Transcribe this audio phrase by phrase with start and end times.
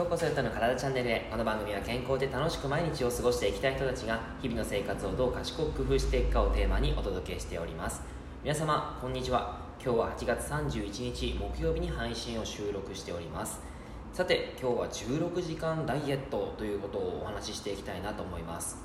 [0.00, 1.28] ようこそヨタの体チャンネルへ。
[1.30, 8.00] この番組は健康で楽しく毎日を過ごしていきたい人たちが日々の生活をどう賢く工夫していくかをテーマにお届けしております。
[8.42, 9.60] 皆様こんにちは。
[9.78, 13.60] 今日は8月31日木曜日に配信を収録しております。
[14.14, 18.78] さて今日は16時間ダイエットということをお話ししていきたいなと思います。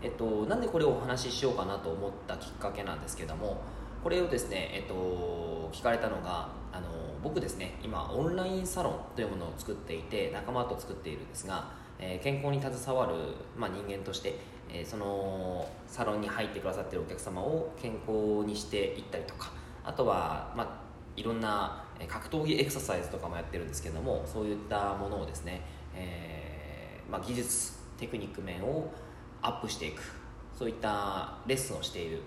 [0.00, 3.60] えっとなんでこれをお話ししようかなと思ったきっかけなんですけども
[4.04, 6.88] これをですねえっと聞かれたのがあの
[7.22, 13.14] 僕ですね今オンラインサロンというものを作っていて仲間と作っているんですが、えー、健康に携わる、
[13.56, 14.38] まあ、人間として、
[14.70, 20.68] えー、そのサロンに入ってくださっているお客様を健康にしていったりとかあとは、まあ、
[21.16, 25.62] いろんな格闘技エクササイズとかもやってるんですけどもそういったものをですね、
[25.94, 28.92] えー、まあ、技術テクニック面を
[29.40, 30.02] アップしていく
[30.58, 32.20] そういったレッスンをしている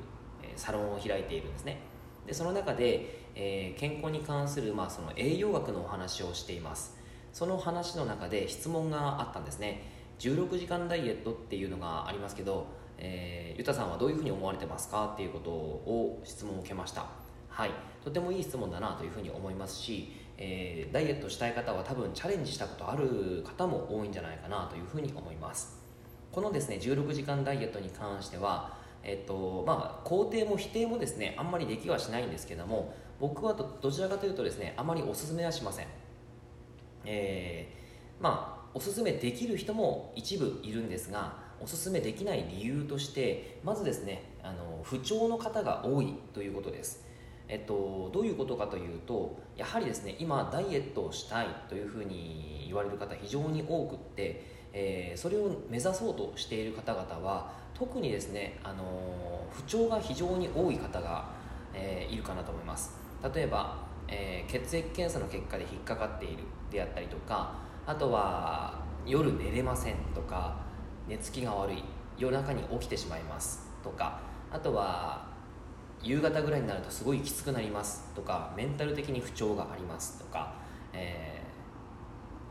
[0.56, 1.80] サロンを開いているんですね。
[2.26, 6.98] でその中で、えー、健康に関する、まあ、その栄養学のお話をしています。
[7.32, 9.84] その話の中で質問があったんですね。
[10.20, 17.06] 16時間ダイエットっていうのがありますけど、えー、ゆたさんはどういうふうに思われてますかっていうことを質問を受けました。
[17.50, 17.72] はい。
[18.04, 25.78] とてもいい質問だなというふうに思いますし、えー、ダイエットしたい方は多分チャレンジしたことある方も多いんじゃないかなというふうに思います。
[26.32, 28.78] このですね16時間ダイエットに関しては
[29.08, 35.88] えっとまあ、肯定も否定もですねあんまりできはしないんですけども僕はどちらかというとですねあまりおすすめはしません、
[37.06, 47.08] えー、まあおすすめできる人も一部いるんですがおすすめできない理由としてまずですねあの不調の方が多いということです。
[47.50, 58.84] えっと、どういうことかというとやはりですね今ダイエットをしたいというふうに言われる方非常に多くって、えー、それを目指そうとしている方々は特にですね、あの
[59.52, 61.30] 不調が非常に多い方が、
[61.74, 62.96] えー、いるかなと思います。
[63.34, 67.56] 例えば、え、血液検査の結果で引っかかっているであったりとか
[67.86, 70.58] あとは夜寝れませんとか
[71.08, 71.84] 寝つきが悪い
[72.18, 74.20] 夜中に起きてしまいますとか
[74.52, 75.28] あとは
[76.04, 80.54] 夕方ぐらいになるとすごいきつくなりますとかメンタル的に不調がありますとか、
[80.94, 81.37] え、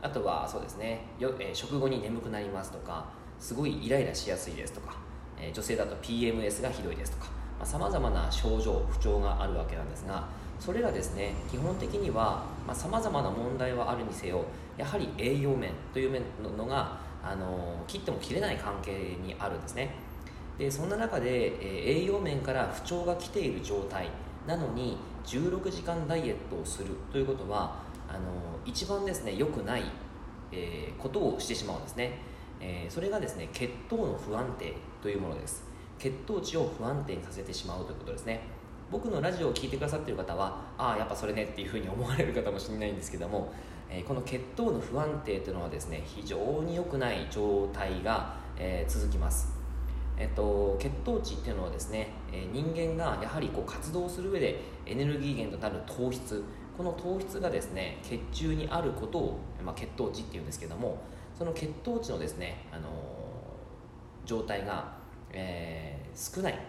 [0.01, 3.05] あとはそうですねよ、えー、食後に眠くなりますとか
[3.39, 4.95] すごいイライラしやすいですとか
[5.39, 7.27] え女性だと PMS がひどいですとか
[7.63, 10.27] さまざ、まな症状不調があるわけなんですが
[10.59, 12.43] それらですね基本的には
[12.73, 14.45] さまざ、まな問題はあるにせよ
[14.77, 16.23] やはり栄養面という面
[16.57, 19.95] のがあの切っても切れない関係にあるんですね。
[20.57, 24.09] でそんな中で、え栄養面から不調が来ている状態
[24.47, 27.75] なのに16時間ダイエットをするということは
[28.07, 28.19] あの
[28.65, 29.83] 一番ですね良くない、
[30.51, 32.19] えー、ことをしてしまうんですね。
[32.59, 35.63] えー、それがですね血糖の不安定というものです。
[35.99, 38.41] 血糖値を不安定にさせてしまうということですね。
[38.89, 43.51] 僕のラジオを聴いてくださってる方はああやっぱそれねっていうふうに思われる方もしれないんですけども、
[43.89, 49.57] えー、この血糖の不安定というのはですね非常に良くない状態が、えー、続きます。
[50.19, 56.43] えっと、血糖値っていうのはですね、え人間がやはりこう活動する上でエネルギー源となる糖質
[56.77, 61.01] この糖質がですね血中にあることを、まあ、血糖値っていうんですけども
[61.37, 62.89] その血糖値のですね、あの
[64.25, 64.95] 状態が、
[65.31, 66.59] えー、少ない。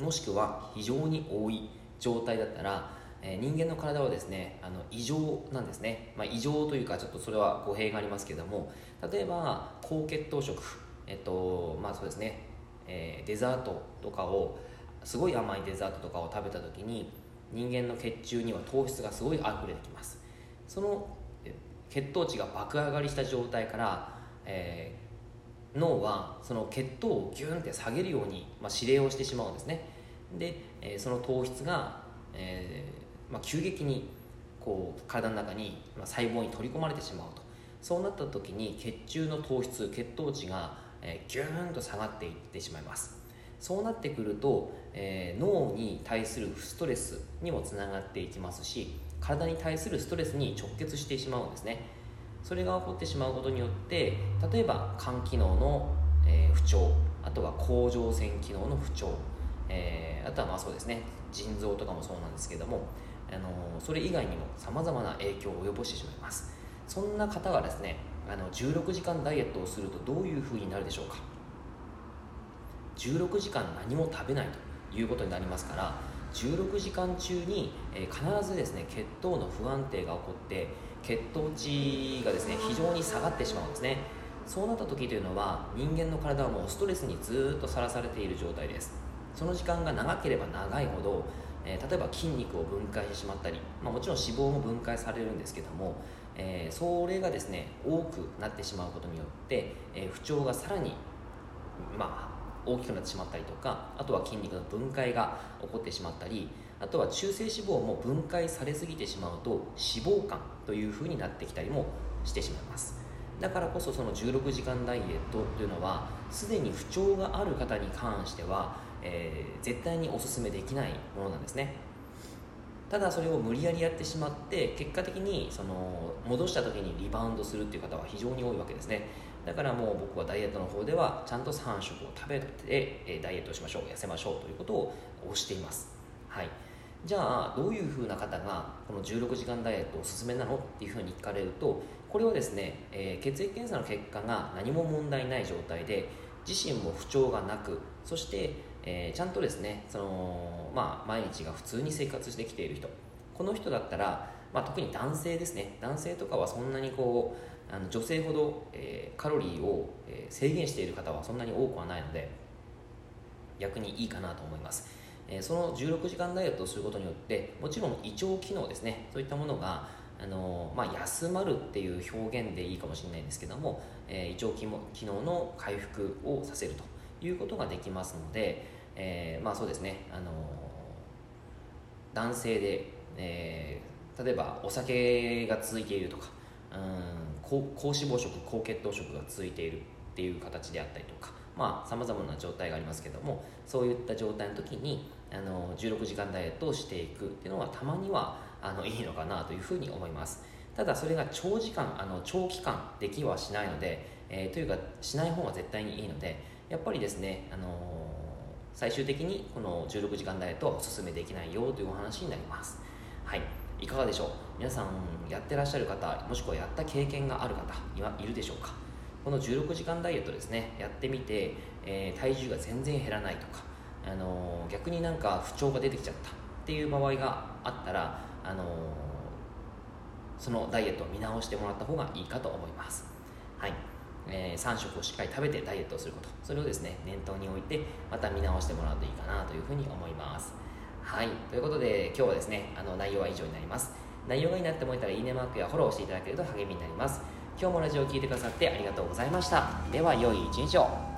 [0.00, 1.68] もしくは非常に多い
[2.00, 2.90] 状態だったら、
[3.22, 8.72] えー、人間の体はですねあの異常なんですね、まあ、異常というかちょっとそれは語弊がありますけども
[9.12, 10.60] 例えば高血糖食
[11.06, 12.40] えっとまあそうですね、
[12.88, 14.58] え、デザートとかを
[15.04, 17.12] すごい甘いデザートとかを食べた時に
[17.52, 20.18] 人間の血中には糖質がすごい溢れてきます。
[20.66, 21.06] その
[21.90, 29.88] 血糖値が爆上がりした状態から、えー、脳はその血糖をギュンって下げるように、まあ、指令をしてしまうんですね。
[30.36, 32.02] で、えー、その糖質が、
[32.34, 34.08] えーまあ、急激に
[34.60, 37.42] こう体の中に、まあ、細胞に取り込まれてしまうと。
[37.80, 43.23] そうなった時に血中の糖質血糖値が、えー、ギューンと下がっていってしまいます。
[43.64, 51.86] そうなってくると、えー、脳に対するストレスにもつながっていきますし体に対するストレスに直結してしまうんですね。
[52.42, 54.18] それが起こってしまうことによって
[54.52, 55.96] 例えば肝機能の、
[56.26, 59.16] えー、不調あとは甲状腺機能の不調、
[59.70, 61.00] えー、あとはまあそうですね
[61.32, 62.86] 腎臓とかもそうなんですけども、
[63.32, 63.48] あの
[63.80, 66.52] それ以外にもさまざまな影響を及ぼしてしまいます。
[66.86, 67.96] そんな方がですね
[68.30, 71.33] あの16時間ダイエットをするとどういうふうになるでしょうか。
[72.96, 74.48] 16時間何も食べない
[74.92, 75.94] ということになりますから
[76.34, 80.68] 16時間中に、え必ずですね血糖の不安定が起こって
[81.02, 83.98] 血糖値がですね非常に下がってしまうんですね。
[84.46, 88.92] そうなった時というのは人間の体はもうストレスにずっとさらされている状態です。
[89.34, 91.24] その時間が長ければ長いほど、
[91.64, 95.96] えー、例えば筋肉を分解してしまったり、まあ、もちろん脂肪も分解されるんですけども、
[96.36, 100.94] えー、それがですね多くなってしまうことによって、えー、不調がさらに
[101.98, 102.33] まあ
[102.66, 106.48] 大きくなってしまったりとかあとは筋肉の分解が起こってしまったり
[106.80, 111.86] あとは中性脂肪も分解されすぎてしまうと脂肪肝というふうになってきたりも
[112.24, 113.04] してしまいます。
[113.40, 121.74] だからこそその16時間ダイエットというのはすでに不調がある方に関しては、えー、絶対におすすめできないものなんですね。
[122.90, 129.08] ただそれを無理やりやってしまって結果的にその戻した時にリバウンドするっていう方は非常に多いわけですね。
[129.44, 134.94] だからもう僕はダイエットの方ではちゃんと3食を食べてダイエットしましょう痩せましょうということを
[135.32, 135.88] 推しています。
[136.28, 136.48] はい。
[137.04, 146.08] じゃあどういうふうな方がこの16時間ダイエットおすすめなのっていうふうに聞かれるとこれはですね、えー、血液検査の結果が何も問題ない状態で
[146.48, 148.54] 自身も不調がなくそして、
[148.84, 152.88] えー、ちゃんとですねその、まあ、毎日が普通に生活してきている人。
[153.36, 155.76] この人だったら、まあ、特に男性ですね。
[155.80, 162.30] 男性とかはそんなにこうあの女性ほど、えー、カロリーを、え制限している方はそんなに多くはないので
[163.58, 164.88] 逆にいいかなと思います。
[165.26, 169.88] えその16時間ダイエットをすることによってもちろん胃腸機能ですねそういったものが
[170.22, 174.66] あのまあ、休まるっていう表現でいいかもしれないんですけども、え、胃腸機
[175.06, 180.30] 能の回復をさせるということができますので、え、まあそうですね、あの
[182.14, 183.80] 男性で、え、
[184.22, 186.30] 例えばお酒が続いているとか
[186.72, 189.80] うん高高脂肪食高血糖食が続いているっ
[190.14, 191.32] ていう形であったりとか
[191.86, 200.42] さまざ、まな状態がありますけどもそういった状態の時にあの16時間ダイエットをしていくっていうのはたまにはあのいいのかなというふうに思います。
[200.74, 206.36] ただそれが長時間あの長期間できはしないので、えー、というかしない方が絶対にいいので
[206.68, 207.70] やっぱりですね、あのー、
[208.74, 212.80] 最終的にこの16時間ダイエットはおすすめできないよというお話になります。
[213.24, 213.63] はい。
[213.84, 214.28] いかがでしょう？
[214.58, 214.86] 皆さん
[215.28, 217.62] やってらっしゃる方もしくはやった経験がある方
[217.94, 218.72] にはいるでしょうか？
[219.22, 221.52] この16時間ダイエットですねやってみて、
[221.84, 223.62] えー、体重が全然減らないとか、
[224.06, 226.32] あのー、逆になんか不調が出てきちゃったっ
[226.64, 228.66] ていう場合があったら、あのー、
[230.38, 233.04] そのダイエットを見直してもらった方がいいかと思います。
[233.58, 233.74] はい。
[234.26, 236.30] えー、3食をしっかり食べてダイエットをすること。
[236.42, 240.54] それをですね念頭に置いてまた見直してもらうといいかなというふうに思います。
[241.04, 241.28] はい。
[241.50, 243.92] ということで今日はですねあの内容は以上になります。
[244.26, 247.20] 内容がいいなって思えたらいいねマークやフォローしていただけると励みになります。
[247.60, 249.68] 今日もラジオを聴いてくださってありがとうございました。
[249.92, 251.13] では良い一日を。